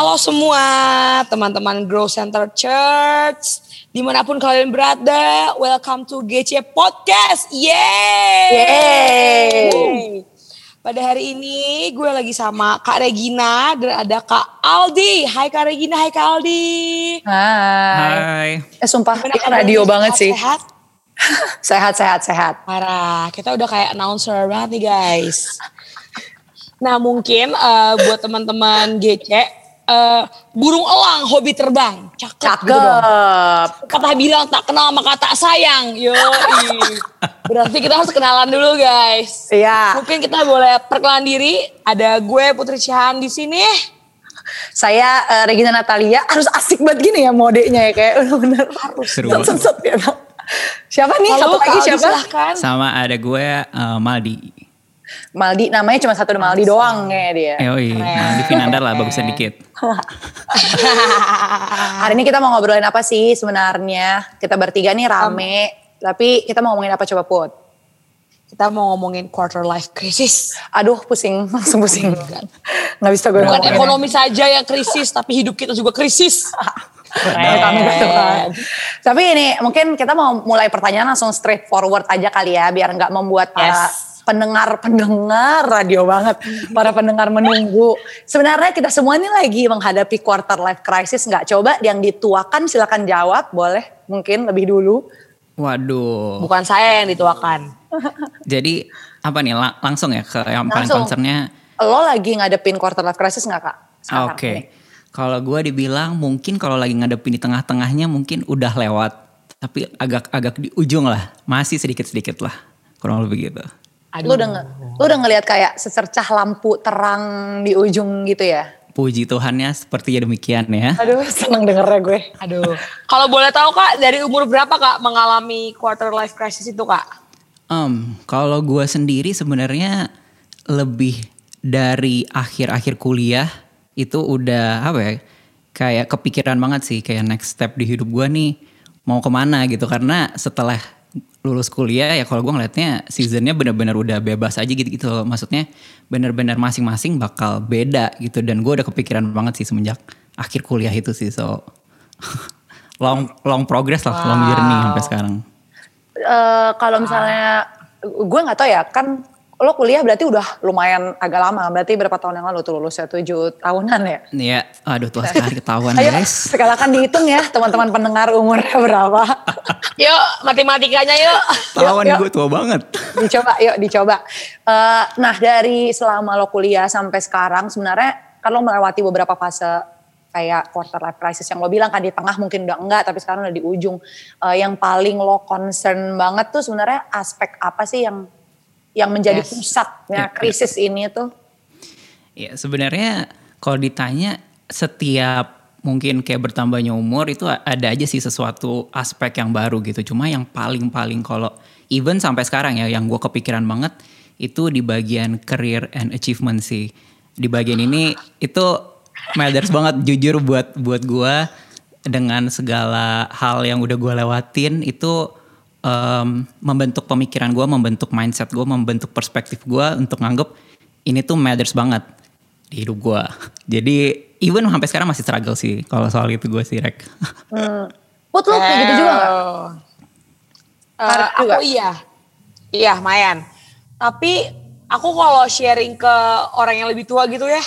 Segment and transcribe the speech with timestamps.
[0.00, 0.64] Halo semua
[1.28, 3.60] teman-teman Grow Center Church.
[3.92, 7.52] Di mana pun kalian berada, welcome to GC Podcast.
[7.52, 8.48] Yeay!
[8.48, 10.24] Yeay!
[10.80, 15.28] Pada hari ini gue lagi sama Kak Regina dan ada Kak Aldi.
[15.28, 16.64] Hai Kak Regina, hai Kak Aldi.
[17.20, 18.16] Hai.
[18.16, 18.50] Hai.
[18.80, 20.32] Eh sumpah ini radio banget sih.
[20.32, 20.64] Sehat?
[21.60, 22.64] Sehat, sehat, sehat.
[22.64, 25.60] Parah, kita udah kayak announcer banget nih guys.
[26.80, 29.59] Nah mungkin eh, buat teman-teman GC,
[29.90, 30.22] eh,
[30.54, 32.06] burung elang hobi terbang.
[32.14, 32.64] Cakep.
[32.64, 32.78] gitu.
[32.78, 33.68] Cakep.
[33.90, 35.98] Kata bilang tak kenal maka tak sayang.
[35.98, 36.14] Yo,
[37.50, 39.50] Berarti kita harus kenalan dulu guys.
[39.50, 39.98] Iya.
[39.98, 41.66] Mungkin kita boleh perkenalan diri.
[41.82, 43.66] Ada gue Putri Cihan di sini.
[44.70, 49.30] Saya eh, Regina Natalia harus asik banget gini ya modenya ya kayak bener-bener harus Seru
[49.30, 49.98] set, set, set, ya.
[50.90, 51.30] Siapa nih?
[51.38, 52.02] Halo, satu lagi siapa?
[52.02, 52.54] silahkan.
[52.58, 54.59] Sama ada gue uh, Maldi.
[55.30, 57.56] Maldi namanya cuma satu Maldi doang kayak dia.
[57.62, 59.54] Yoi, Maldi Finandar lah bagusan dikit.
[62.02, 64.26] Hari ini kita mau ngobrolin apa sih sebenarnya?
[64.38, 65.70] Kita bertiga nih rame,
[66.02, 67.50] tapi kita mau ngomongin apa coba Put?
[68.50, 70.58] Kita mau ngomongin quarter life crisis.
[70.74, 72.10] Aduh pusing, langsung pusing.
[72.98, 76.50] Nggak bisa gue Bukan ekonomi saja yang krisis, tapi hidup kita juga krisis.
[79.06, 83.10] Tapi ini mungkin kita mau mulai pertanyaan langsung straight forward aja kali ya biar nggak
[83.14, 84.09] membuat para Yes.
[84.30, 86.38] Pendengar-pendengar radio banget,
[86.70, 87.98] para pendengar menunggu.
[88.22, 91.50] Sebenarnya kita semua ini lagi menghadapi quarter life crisis nggak?
[91.50, 95.10] Coba yang dituakan silakan jawab, boleh mungkin lebih dulu.
[95.58, 96.40] Waduh.
[96.40, 97.74] Bukan saya yang dituakan.
[98.46, 98.86] Jadi
[99.20, 101.50] apa nih lang- langsung ya ke yang paling concernnya.
[101.82, 103.76] Lo lagi ngadepin quarter life crisis nggak kak?
[104.30, 104.48] Oke.
[104.48, 104.62] ini?
[105.10, 109.12] Kalau gue dibilang mungkin kalau lagi ngadepin di tengah-tengahnya mungkin udah lewat.
[109.60, 111.34] Tapi agak-agak di ujung lah.
[111.44, 112.54] Masih sedikit-sedikit lah.
[112.96, 113.64] Kurang lebih gitu.
[114.26, 114.66] Lo udah nge-
[114.98, 117.22] lo udah ngelihat kayak secercah lampu terang
[117.62, 118.66] di ujung gitu ya?
[118.90, 120.98] Puji Tuhannya sepertinya demikian ya.
[120.98, 122.20] Aduh seneng dengernya gue.
[122.42, 122.74] Aduh.
[123.06, 127.06] Kalau boleh tahu kak, dari umur berapa kak mengalami quarter life crisis itu kak?
[127.70, 130.10] Em, kalau gue sendiri sebenarnya
[130.66, 131.22] lebih
[131.62, 133.46] dari akhir-akhir kuliah
[133.94, 135.12] itu udah apa ya
[135.70, 138.50] kayak kepikiran banget sih kayak next step di hidup gue nih
[139.06, 140.80] mau ke mana gitu karena setelah
[141.40, 145.24] lulus kuliah ya kalau gue ngeliatnya seasonnya bener-bener udah bebas aja gitu gitu loh.
[145.24, 145.66] maksudnya
[146.12, 148.44] bener-bener masing-masing bakal beda gitu.
[148.44, 149.98] Dan gue udah kepikiran banget sih semenjak
[150.36, 151.32] akhir kuliah itu sih.
[151.32, 151.64] So
[153.02, 155.34] long long progress lah long journey sampai sekarang.
[156.20, 157.64] Eh, kalau misalnya
[158.04, 159.24] gue nggak tahu ya kan
[159.60, 163.60] lo kuliah berarti udah lumayan agak lama berarti berapa tahun yang lalu tuh lulusnya tujuh
[163.60, 166.48] tahunan ya Iya, aduh tua sekali ketahuan ayo guys.
[166.48, 169.20] sekalian dihitung ya teman-teman pendengar umurnya berapa
[169.94, 171.40] Yuk, matematikanya yuk.
[171.76, 172.18] Ketahuan yuk.
[172.18, 172.80] gue tua banget.
[173.14, 174.16] dicoba yuk dicoba
[174.62, 179.68] Eh, nah dari selama lo kuliah sampai sekarang sebenarnya kan lo melewati beberapa fase
[180.30, 183.44] kayak quarter life crisis yang lo bilang kan di tengah mungkin udah enggak tapi sekarang
[183.44, 184.00] udah di ujung
[184.40, 188.24] Eh, yang paling lo concern banget tuh sebenarnya aspek apa sih yang
[188.96, 189.50] yang menjadi Yes.
[189.54, 191.30] pusatnya Ya, krisis ini tuh
[192.34, 193.28] Ya sebenarnya
[193.60, 194.40] kalau ditanya
[194.70, 200.12] setiap mungkin kayak bertambahnya umur itu ada aja sih sesuatu aspek yang baru gitu.
[200.12, 201.52] Cuma yang paling-paling kalau
[201.88, 203.92] even sampai sekarang ya yang gue kepikiran banget
[204.40, 206.92] itu di bagian career and achievement sih.
[207.36, 208.66] Di bagian ini itu
[209.36, 211.34] matters banget jujur buat buat gue
[212.04, 215.28] dengan segala hal yang udah gue lewatin itu
[215.80, 220.48] em, membentuk pemikiran gue, membentuk mindset gue, membentuk perspektif gue untuk nganggep
[221.08, 222.04] ini tuh matters banget
[222.68, 223.22] di hidup gue.
[223.78, 223.96] Jadi
[224.40, 227.04] even sampai sekarang masih struggle sih kalau soal itu gue sih Rek.
[227.54, 227.84] hmm.
[228.30, 229.30] Put lo kayak gitu juga gak?
[231.00, 231.90] Eh, Karet aku iya.
[232.70, 233.42] Iya, Mayan.
[233.98, 234.46] Tapi
[234.86, 236.14] aku kalau sharing ke
[236.54, 237.58] orang yang lebih tua gitu ya,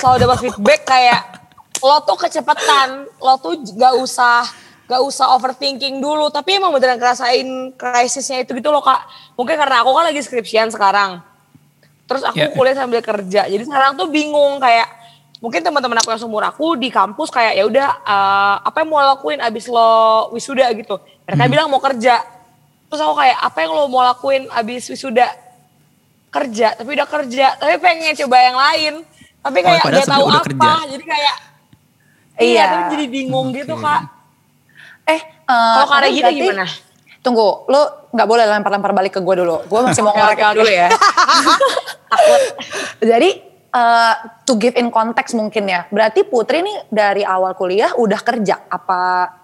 [0.00, 1.20] selalu dapat feedback kayak
[1.86, 4.48] lo tuh kecepatan, lo tuh gak usah
[4.90, 9.06] gak usah overthinking dulu, tapi emang beneran ngerasain krisisnya itu gitu loh kak.
[9.38, 11.22] Mungkin karena aku kan lagi skripsian sekarang.
[12.04, 12.50] Terus aku Ya.
[12.50, 13.46] kuliah sambil kerja.
[13.46, 14.90] Jadi sekarang tuh bingung kayak
[15.38, 18.98] mungkin teman-teman aku yang seumur aku di kampus kayak ya udah eh, apa yang mau
[19.00, 19.90] lakuin abis lo
[20.30, 20.98] wisuda gitu.
[21.22, 22.18] Mereka bilang mau kerja.
[22.90, 25.30] Terus aku kayak apa yang lo mau lakuin abis wisuda?
[26.28, 28.94] Kerja, tapi udah kerja, tapi pengen coba yang lain.
[29.40, 30.70] Tapi Oh, kayak padahal gak tahu apa, kerja.
[30.90, 31.36] jadi kayak
[32.36, 32.46] Iya.
[32.46, 33.82] iya, tapi jadi bingung gitu Oke.
[33.82, 34.02] kak.
[35.10, 36.66] Eh, eh, Kalau tapi Regina berarti- gimana?
[37.20, 39.60] Tunggu, lo nggak boleh lempar-lempar balik ke gue dulu.
[39.64, 40.88] Gue masih mau ngorek dulu ya.
[43.02, 43.30] Jadi
[43.70, 45.86] eh, to give in context mungkin ya.
[45.86, 49.00] Berarti Putri nih dari awal kuliah udah kerja apa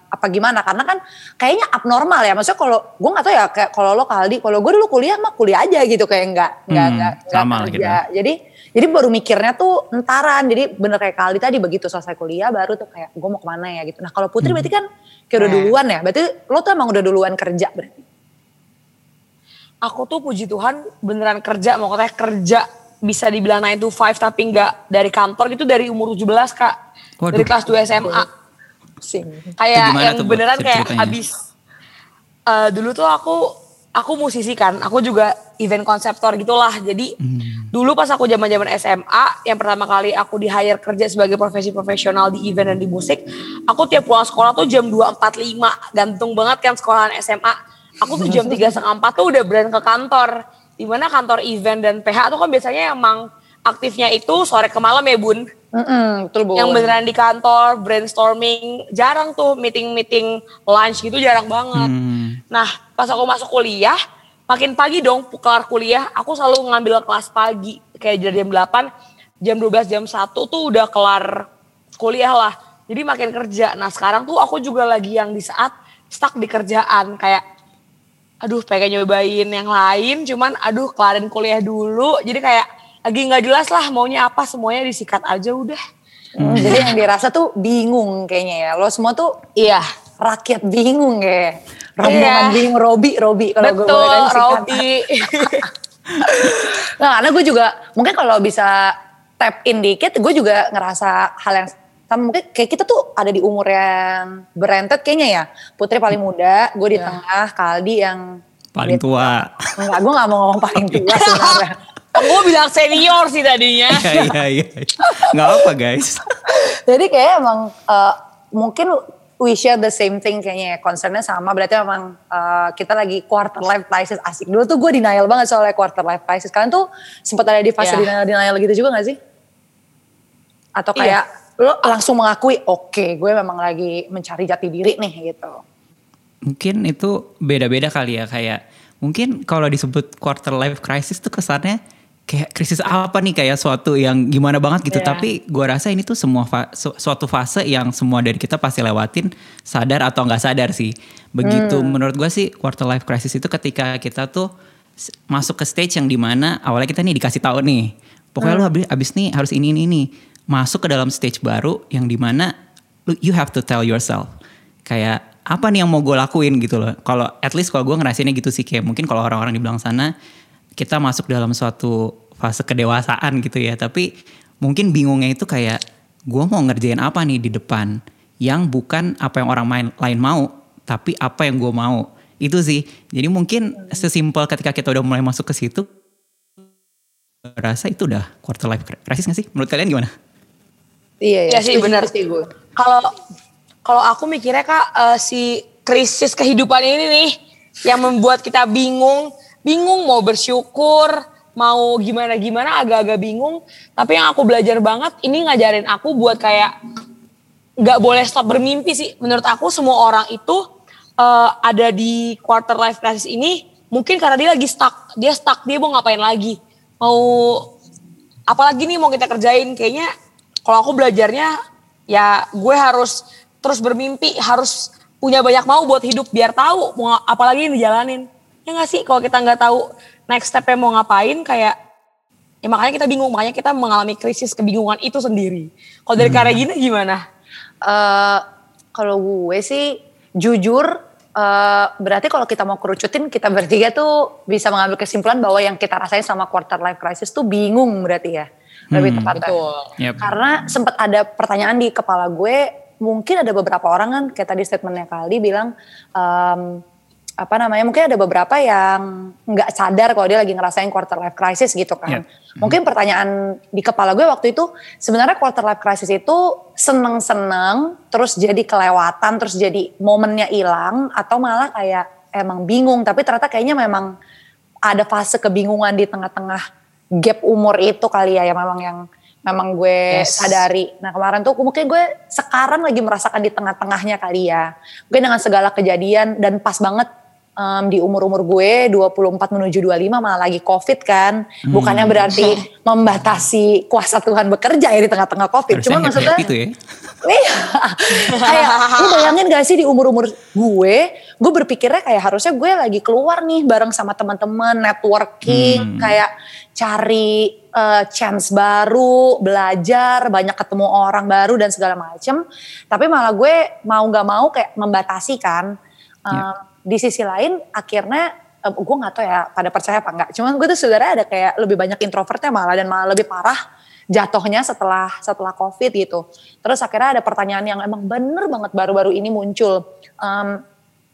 [0.07, 0.63] apa gimana?
[0.63, 0.99] Karena kan
[1.37, 2.33] kayaknya abnormal ya.
[2.33, 5.33] Maksudnya kalau gue nggak tahu ya kayak kalau lo Kaldi, kalau gue dulu kuliah mah
[5.33, 7.93] kuliah aja gitu kayak nggak nggak Hmm, nggak nggak sama lah kerja.
[8.11, 8.33] Jadi
[8.77, 10.45] Jadi baru mikirnya tuh entaran.
[10.45, 13.73] Jadi bener kayak Kaldi tadi begitu selesai kuliah baru tuh kayak gue mau ke mana
[13.73, 14.05] ya gitu.
[14.05, 14.85] Nah kalau Putri berarti kan
[15.27, 15.57] kayak udah Nah.
[15.57, 15.99] duluan ya.
[16.05, 18.05] Berarti lo tuh emang udah duluan kerja berarti.
[19.77, 22.61] Aku tuh puji Tuhan beneran kerja, mau katanya kerja
[22.97, 26.75] bisa dibilang 9 to 5 tapi nggak dari kantor gitu dari umur 17 kak.
[27.17, 27.33] Waduh.
[27.33, 28.23] Dari kelas 2 SMA.
[28.97, 29.25] Sing.
[29.53, 31.05] Kayak yang tuh, beneran kayak ceritanya?
[31.05, 31.29] abis.
[32.45, 33.37] eh, dulu tuh aku,
[33.91, 36.77] aku musisi kan, aku juga event konseptor gitulah.
[36.77, 37.56] Jadi Hmm.
[37.77, 41.69] Dulu pas aku zaman zaman SMA, yang pertama kali aku di hire kerja sebagai profesi
[41.69, 43.21] profesional di event dan di musik,
[43.69, 47.53] aku tiap pulang sekolah tuh jam 2.45, gantung banget kan sekolahan SMA.
[48.01, 50.49] Aku tuh jam 3 setengah 4 tuh udah berani ke kantor.
[50.77, 53.33] Di mana kantor event dan PH tuh kan biasanya emang
[53.65, 55.49] aktifnya itu sore ke malam ya bun.
[55.73, 56.57] Mm-mm, betul bu.
[56.57, 61.89] Yang beneran di kantor, brainstorming, jarang tuh meeting-meeting lunch gitu jarang banget.
[61.89, 62.41] Hmm.
[62.49, 63.97] Nah, pas aku masuk kuliah,
[64.47, 67.83] makin pagi dong kelar kuliah, aku selalu ngambil kelas pagi.
[67.99, 71.51] Kayak dari jam 8, jam 12, jam 1 tuh udah kelar
[71.99, 72.55] kuliah lah.
[72.87, 73.75] Jadi makin kerja.
[73.75, 75.75] Nah sekarang tuh aku juga lagi yang di saat
[76.07, 77.19] stuck di kerjaan.
[77.19, 77.43] Kayak,
[78.39, 82.23] aduh pengen nyobain yang lain, cuman aduh kelarin kuliah dulu.
[82.23, 82.67] Jadi kayak
[83.03, 85.83] lagi nggak jelas lah maunya apa, semuanya disikat aja udah.
[86.37, 88.71] Hmm, jadi yang dirasa tuh bingung kayaknya ya.
[88.79, 89.83] Lo semua tuh Iya.
[90.17, 91.61] rakyat bingung ya.
[91.97, 92.53] Rombongan Iya.
[92.53, 93.49] bingung, Robi, Robi.
[93.51, 94.53] Kalau gue Betul, boleh kasih singkatan.
[94.53, 94.87] Robi.
[96.97, 98.95] Nah karena gue juga mungkin kalau bisa
[99.35, 101.69] tap in dikit, gue juga ngerasa hal yang
[102.07, 102.23] sama.
[102.23, 105.45] Mungkin kayak kita tuh ada di umur yang berentet kayaknya ya.
[105.75, 107.07] Putri paling muda, gue di Iya.
[107.07, 108.21] tengah, Kaldi yang
[108.71, 109.41] Paling tua.
[109.75, 111.71] Enggak, gue gak mau ngomong paling tua sebenarnya.
[112.15, 113.89] Gue bilang senior sih tadinya.
[113.99, 114.65] Iya iya iya.
[115.33, 116.21] Nggak apa guys.
[116.89, 118.15] Jadi kayak emang eh,
[118.53, 118.87] mungkin
[119.37, 120.79] we share the same thing kayaknya ya.
[120.81, 124.49] Concernnya sama berarti emang eh, kita lagi quarter life crisis asik.
[124.49, 126.49] Dulu tuh gue denial banget soalnya quarter life crisis.
[126.49, 126.89] Kalian tuh
[127.21, 128.01] sempat ada di fase Iya.
[128.01, 129.17] denial-denial gitu juga gak sih?
[130.73, 131.01] Atau Iya.
[131.01, 131.25] kayak
[131.57, 135.53] lo langsung mengakui oke gue memang lagi mencari jati diri nih gitu.
[136.45, 138.69] Mungkin itu beda-beda kali ya kayak
[139.01, 141.81] mungkin kalau disebut quarter life crisis tuh kesannya
[142.27, 144.99] kayak krisis apa nih kayak suatu yang gimana banget gitu.
[144.99, 145.07] Iya.
[145.15, 148.83] tapi gua rasa ini tuh semua fa- su- suatu fase yang semua dari kita pasti
[148.83, 149.31] lewatin
[149.63, 150.91] sadar atau nggak sadar sih.
[151.31, 154.51] Begitu menurut gua sih quarter life crisis itu ketika kita tuh
[155.31, 157.95] masuk ke stage yang di mana awalnya kita nih dikasih tahu nih
[158.35, 160.03] pokoknya lu abis, abis nih harus ini ini ini.
[160.47, 162.55] Masuk ke dalam stage baru yang di mana
[163.07, 164.27] lu you have to tell yourself
[164.83, 166.59] kayak apa nih yang mau gue lakuin?
[166.59, 166.95] Gitu loh.
[167.07, 170.19] Kalau at least kalau gue ngerasainnya gitu sih kayak mungkin kalau orang-orang di belakang sana
[170.77, 173.75] kita masuk dalam suatu fase kedewasaan gitu ya.
[173.75, 174.13] Tapi
[174.61, 175.81] mungkin bingungnya itu kayak
[176.23, 177.99] gue mau ngerjain apa nih di depan
[178.37, 180.53] yang bukan apa yang orang main, lain mau,
[180.85, 182.13] tapi apa yang gue mau.
[182.37, 182.85] Itu sih.
[183.09, 185.89] Jadi mungkin sesimpel ketika kita udah mulai masuk ke situ,
[187.57, 189.47] rasa itu udah quarter life crisis gak sih?
[189.57, 190.11] Menurut kalian gimana?
[191.17, 192.05] Iya, Iya sih, setuju benar.
[192.05, 192.45] sih gue.
[192.77, 193.09] Kalau
[193.81, 197.31] kalau aku mikirnya kak eh, si krisis kehidupan ini nih
[197.89, 199.33] yang membuat kita bingung,
[199.67, 201.11] bingung mau bersyukur,
[201.59, 203.67] mau gimana gimana agak-agak bingung.
[203.99, 206.79] Tapi yang aku belajar banget ini ngajarin aku buat kayak
[207.75, 209.19] nggak boleh stop bermimpi sih.
[209.19, 210.57] Menurut aku semua orang itu
[211.19, 215.83] eh, ada di quarter life crisis ini mungkin karena dia lagi stuck, dia stuck dia
[215.83, 216.63] mau ngapain lagi,
[217.03, 217.19] mau
[218.47, 220.07] apalagi nih mau kita kerjain kayaknya
[220.63, 221.59] kalau aku belajarnya
[222.07, 223.27] ya gue harus
[223.59, 228.31] terus bermimpi harus punya banyak mau buat hidup biar tahu mau apalagi yang dijalanin
[228.67, 229.95] ya nggak sih kalau kita nggak tahu
[230.27, 231.79] next stepnya mau ngapain kayak
[232.59, 235.71] ya makanya kita bingung makanya kita mengalami krisis kebingungan itu sendiri
[236.03, 237.37] kalau dari karya gini gimana
[237.77, 238.39] Eh,
[238.91, 240.01] kalau gue sih
[240.33, 240.85] jujur
[241.37, 246.01] eh, berarti kalau kita mau kerucutin kita bertiga tuh bisa mengambil kesimpulan bahwa yang kita
[246.01, 248.49] rasain sama quarter life crisis tuh bingung berarti ya
[248.89, 249.19] lebih Hmm.
[249.21, 249.51] tepatnya.
[249.99, 250.15] Yep.
[250.17, 252.57] Karena sempat ada pertanyaan di kepala gue,
[253.03, 255.77] mungkin ada beberapa orang kan kayak tadi statementnya Kali bilang
[256.17, 256.81] em,
[257.37, 261.77] apa namanya mungkin ada beberapa yang nggak sadar kalau dia lagi ngerasain quarter life crisis
[261.77, 262.25] gitu kan.
[262.25, 262.57] Yep.
[262.57, 266.37] Mungkin pertanyaan di kepala gue waktu itu sebenarnya quarter life crisis itu
[266.73, 273.53] seneng-seneng terus jadi kelewatan terus jadi momennya hilang atau malah kayak emang bingung tapi ternyata
[273.53, 274.17] kayaknya memang
[274.81, 276.63] ada fase kebingungan di tengah-tengah
[277.21, 278.99] gap umur itu kali ya yang memang yang
[279.45, 280.41] memang gue Yes.
[280.41, 280.91] sadari.
[281.05, 282.03] Nah kemarin tuh mungkin gue
[282.33, 284.73] sekarang lagi merasakan di tengah-tengahnya kali ya.
[285.07, 287.07] Mungkin dengan segala kejadian dan pas banget
[287.57, 291.49] em, di umur-umur gue 24 menuju 25 malah lagi covid kan.
[291.65, 295.81] Bukannya berarti membatasi kuasa Tuhan bekerja ya di tengah-tengah covid.
[295.81, 296.69] Harusnya Cuma maksudnya tuh ya.
[297.27, 297.57] Iya.
[298.39, 298.69] kayak
[299.03, 303.67] lu bayangin gak sih di umur-umur gue, gue berpikirnya kayak harusnya gue lagi keluar nih
[303.67, 305.99] bareng sama teman-teman, networking, Hmm.
[306.01, 306.31] kayak
[306.77, 312.45] cari uh, chance baru, belajar, banyak ketemu orang baru dan segala macem.
[312.87, 315.75] Tapi malah gue mau nggak mau kayak membatasi kan.
[316.21, 316.55] Uh, yeah.
[316.87, 318.31] Di sisi lain akhirnya
[318.63, 320.31] uh, gue nggak tahu ya pada percaya apa enggak.
[320.39, 323.59] Cuman gue tuh sebenarnya ada kayak lebih banyak introvertnya malah dan malah lebih parah
[324.07, 326.31] jatuhnya setelah setelah covid gitu.
[326.63, 329.83] Terus akhirnya ada pertanyaan yang emang bener banget baru-baru ini muncul.
[330.23, 330.63] Um,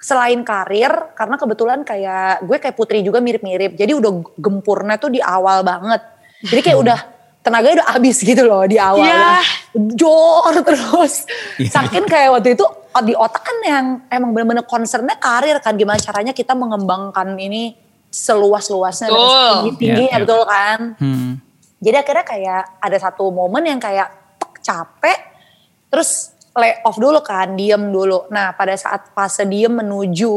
[0.03, 3.79] selain karir, karena kebetulan kayak gue kayak Putri juga mirip-mirip.
[3.79, 6.03] Jadi udah gempurnya tuh di awal banget.
[6.43, 6.99] Jadi kayak udah
[7.39, 9.07] tenaga udah habis gitu loh di awal.
[9.07, 9.47] Yeah.
[9.95, 11.25] Jor terus.
[11.57, 11.71] Yeah.
[11.71, 12.67] Saking kayak waktu itu
[13.01, 15.73] di otak kan yang emang bener-bener concernnya karir kan.
[15.81, 17.73] Gimana caranya kita mengembangkan ini
[18.13, 20.21] seluas-luasnya dan tinggi-tinggi yeah, yeah.
[20.21, 20.81] betul kan.
[21.01, 21.33] Hmm.
[21.83, 24.13] Jadi akhirnya kayak ada satu momen yang kayak
[24.63, 25.19] capek,
[25.89, 28.29] terus lay off dulu kan, diem dulu.
[28.29, 30.31] Nah pada saat fase diem menuju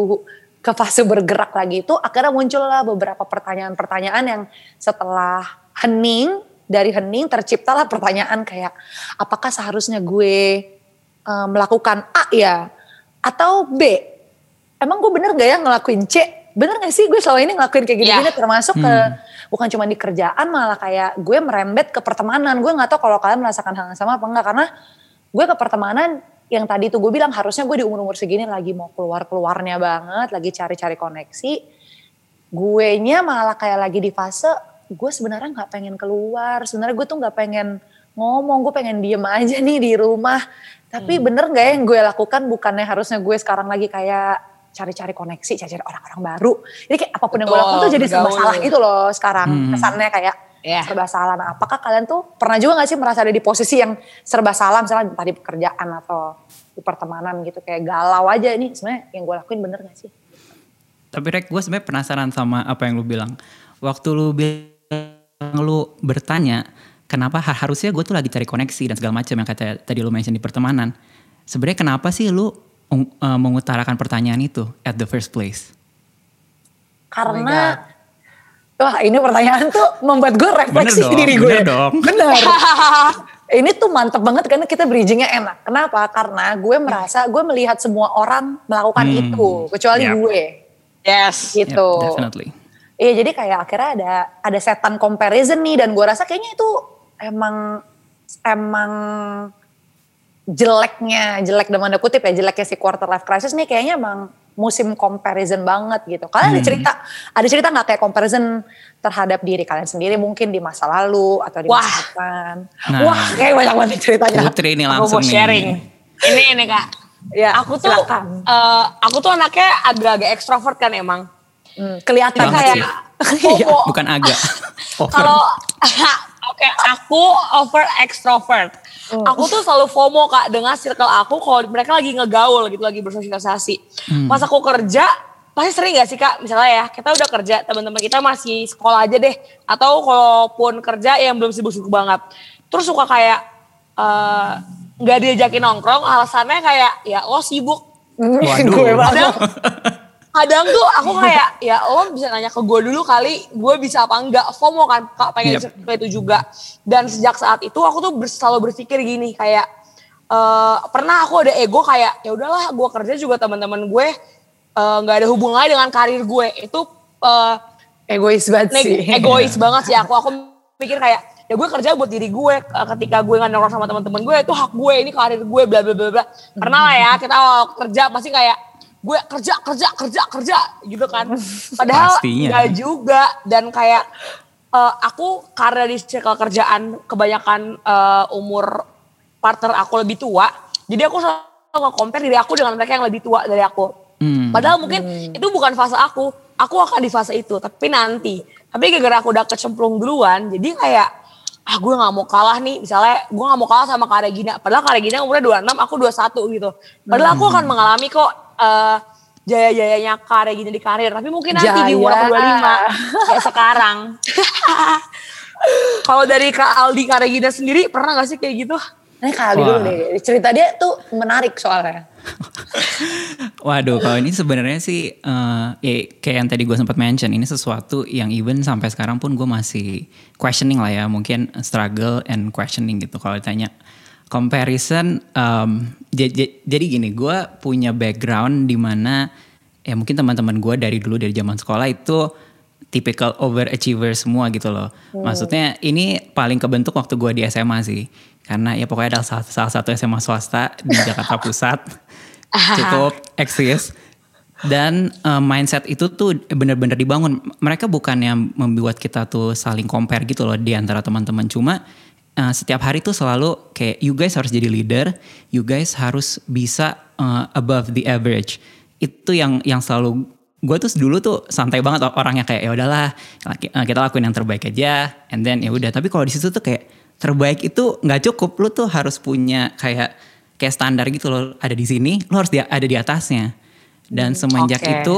[0.65, 4.41] ke fase bergerak lagi itu akhirnya muncullah beberapa pertanyaan-pertanyaan yang
[4.81, 5.45] setelah
[5.77, 8.73] hening, dari hening terciptalah pertanyaan kayak
[9.21, 10.65] apakah seharusnya gue
[11.25, 12.69] uh, melakukan A ya
[13.19, 13.81] atau B?
[14.77, 16.21] Emang gue bener gak ya ngelakuin C?
[16.55, 18.37] Bener gak sih gue selama ini ngelakuin kayak gini-gini yeah.
[18.37, 18.85] termasuk hmm.
[18.85, 18.93] ke
[19.49, 22.61] bukan cuma di kerjaan malah kayak gue merembet ke pertemanan.
[22.61, 24.65] Gue nggak tahu kalau kalian merasakan hal yang sama apa enggak karena
[25.35, 26.09] gue ke pertemanan
[26.47, 30.49] yang tadi tuh gue bilang harusnya gue di umur-umur segini lagi mau keluar-keluarnya banget, lagi
[30.53, 31.53] cari-cari koneksi.
[32.53, 34.53] Gue nya malah kayak lagi di fase
[34.85, 37.81] gue sebenarnya nggak pengen keluar, sebenarnya gue tuh nggak pengen
[38.13, 40.39] ngomong, gue pengen diem aja nih di rumah.
[40.95, 41.23] Tapi hmm.
[41.27, 45.83] bener gak ya yang gue lakukan bukannya harusnya gue sekarang lagi kayak cari-cari koneksi, cari-cari
[45.83, 46.53] orang-orang baru.
[46.87, 49.49] Jadi kayak apa pun Betul, yang gue lakukan tuh jadi serba salah gitu loh sekarang.
[49.51, 49.71] Hmm.
[49.75, 50.83] Kesannya kayak yeah.
[50.83, 51.35] serba salah.
[51.35, 54.83] Nah apakah kalian tuh pernah juga gak sih merasa ada di posisi yang serba salah
[54.83, 56.35] misalnya tadi pekerjaan atau
[56.75, 60.09] di pertemanan gitu kayak galau aja ini sebenarnya yang gue lakuin bener gak sih?
[61.11, 63.39] Tapi Rek gue sebenarnya penasaran sama apa yang lu bilang.
[63.79, 66.67] Waktu lu bilang lu bertanya
[67.05, 70.33] kenapa harusnya gue tuh lagi cari koneksi dan segala macam yang kata tadi lu mention
[70.33, 70.93] di pertemanan.
[71.45, 75.73] Sebenarnya kenapa sih lu uh, mengutarakan pertanyaan itu at the first place?
[77.13, 77.79] Karena
[78.75, 81.47] oh wah ini pertanyaan tuh membuat gue refleksi bener dong, diri gue.
[81.47, 81.91] Bener dong.
[82.03, 82.35] Bener.
[83.61, 85.57] ini tuh mantep banget karena kita bridgingnya enak.
[85.63, 86.01] Kenapa?
[86.11, 89.19] Karena gue merasa gue melihat semua orang melakukan hmm.
[89.21, 90.15] itu kecuali yep.
[90.17, 90.41] gue.
[91.05, 91.37] Yes.
[91.53, 91.89] Gitu.
[92.01, 92.49] Yep, definitely.
[92.95, 97.85] Iya jadi kayak akhirnya ada ada setan comparison nih dan gue rasa kayaknya itu emang
[98.45, 98.91] emang
[100.45, 104.95] jeleknya, jelek dalam tanda kutip ya, jeleknya si quarter life crisis nih kayaknya emang musim
[104.95, 106.31] comparison banget gitu.
[106.31, 106.55] Kalian hmm.
[106.55, 106.91] ada cerita,
[107.35, 108.63] ada cerita nggak kayak comparison
[109.03, 111.83] terhadap diri kalian sendiri mungkin di masa lalu atau di Wah.
[111.83, 112.55] masa depan?
[112.93, 112.99] Nah.
[113.03, 114.39] Wah, kayak banyak banget ceritanya.
[114.47, 115.67] Putri ini langsung aku mau sharing.
[115.75, 115.79] Nih.
[116.23, 116.85] Ini ini kak.
[117.33, 121.25] Ya, aku tuh, uh, aku tuh anaknya agak-agak ekstrovert kan emang.
[121.75, 122.75] Hmm, kelihatan kayak
[123.59, 124.39] iya, bukan agak.
[124.95, 125.41] Kalau
[126.51, 127.21] oke, okay, aku
[127.61, 128.71] over extrovert.
[129.11, 129.21] Hmm.
[129.21, 133.75] Aku tuh selalu FOMO kak dengan circle aku kalau mereka lagi ngegaul gitu, lagi bersosialisasi.
[134.09, 134.27] Hmm.
[134.29, 135.05] Pas aku kerja,
[135.53, 139.17] pasti sering gak sih kak, misalnya ya kita udah kerja, teman-teman kita masih sekolah aja
[139.21, 139.35] deh.
[139.69, 142.21] Atau kalaupun kerja yang belum sibuk-sibuk banget.
[142.69, 143.39] Terus suka kayak
[143.95, 144.53] eh,
[144.99, 147.93] nggak uh, diajakin nongkrong, alasannya kayak ya lo sibuk.
[148.15, 148.71] Waduh.
[148.71, 149.35] gue banget
[150.35, 154.19] kadang tuh aku kayak ya lo bisa nanya ke gue dulu kali gue bisa apa
[154.19, 154.45] enggak?
[154.59, 155.29] FOMO kan kak?
[155.31, 155.95] Pengen yep.
[155.95, 156.43] itu juga.
[156.83, 159.63] Dan sejak saat itu aku tuh selalu berpikir gini kayak
[160.27, 164.07] uh, pernah aku ada ego kayak ya udahlah gue kerja juga teman-teman gue
[164.75, 166.47] eh, nggak uh, ada hubungannya dengan karir gue.
[166.67, 166.83] Itu
[167.23, 167.55] uh,
[168.05, 169.07] egois banget sih.
[169.15, 170.11] egois banget sih aku.
[170.19, 170.29] Aku
[170.75, 172.55] pikir kayak ya gue kerja buat diri gue
[172.97, 175.93] ketika gue nggak nongkrong sama teman-teman gue itu hak gue ini karir gue bla bla
[175.95, 176.23] bla bla.
[176.57, 177.37] Pernah lah ya kita
[177.79, 178.57] kerja pasti kayak
[179.05, 180.57] gue kerja kerja kerja kerja
[180.89, 181.29] gitu kan.
[181.79, 183.21] Padahal nggak juga.
[183.45, 184.09] Dan kayak
[184.73, 188.81] uh, aku karena di circle kerjaan kebanyakan uh, umur
[189.37, 193.45] partner aku lebih tua jadi aku selalu nge-compare diri aku dengan mereka yang lebih tua
[193.45, 194.05] dari aku.
[194.15, 194.47] Hmm.
[194.47, 195.35] padahal mungkin hmm.
[195.35, 196.31] itu bukan fase aku.
[196.55, 198.39] Aku akan di fase itu tapi nanti.
[198.71, 201.07] Tapi gara-gara aku udah kecemplung duluan jadi kayak
[201.65, 202.79] ah gue gak mau kalah nih.
[202.79, 206.55] Misalnya gue gak mau kalah sama Kak Regina padahal Kak Regina umurnya 26 aku 21
[206.55, 206.69] gitu.
[207.03, 208.97] Padahal aku akan mengalami kok uh,
[209.45, 211.13] jaya-jayanya karir gini di karir.
[211.13, 211.87] Tapi mungkin nanti Jaya.
[211.87, 213.97] di umur 25 kayak sekarang.
[216.05, 218.77] Kalau dari Kak Aldi Kak Regina sendiri pernah gak sih kayak gitu?
[219.23, 222.05] Ini Kak Aldi dulu deh, cerita dia tuh menarik soalnya.
[223.65, 228.03] Waduh, kalau ini sebenarnya sih uh, ya, kayak yang tadi gue sempat mention, ini sesuatu
[228.05, 230.05] yang even sampai sekarang pun gue masih
[230.37, 233.71] questioning lah ya, mungkin struggle and questioning gitu kalau ditanya
[234.27, 239.29] comparison um, jadi gini gue punya background di mana
[239.85, 242.33] ya mungkin teman-teman gue dari dulu dari zaman sekolah itu
[242.95, 244.87] typical overachiever semua gitu loh.
[245.11, 248.07] Maksudnya ini paling kebentuk waktu gue di SMA sih.
[248.45, 251.79] Karena ya pokoknya ada salah, salah satu SMA swasta di Jakarta Pusat.
[252.79, 253.91] cukup eksis.
[254.63, 257.43] Dan uh, mindset itu tuh bener-bener dibangun.
[257.59, 261.51] Mereka bukannya membuat kita tuh saling compare gitu loh di antara teman-teman.
[261.51, 261.83] Cuma
[262.39, 265.15] uh, setiap hari tuh selalu kayak you guys harus jadi leader,
[265.51, 268.59] you guys harus bisa uh, above the average.
[268.99, 270.27] Itu yang yang selalu
[270.65, 273.13] gue tuh dulu tuh santai banget orangnya kayak ya udahlah
[273.85, 276.89] kita lakuin yang terbaik aja and then ya udah tapi kalau di situ tuh kayak
[277.21, 280.17] terbaik itu nggak cukup lu tuh harus punya kayak
[280.57, 283.53] kayak standar gitu loh ada di sini lu harus dia ada di atasnya
[284.09, 285.05] dan semenjak okay.
[285.05, 285.17] itu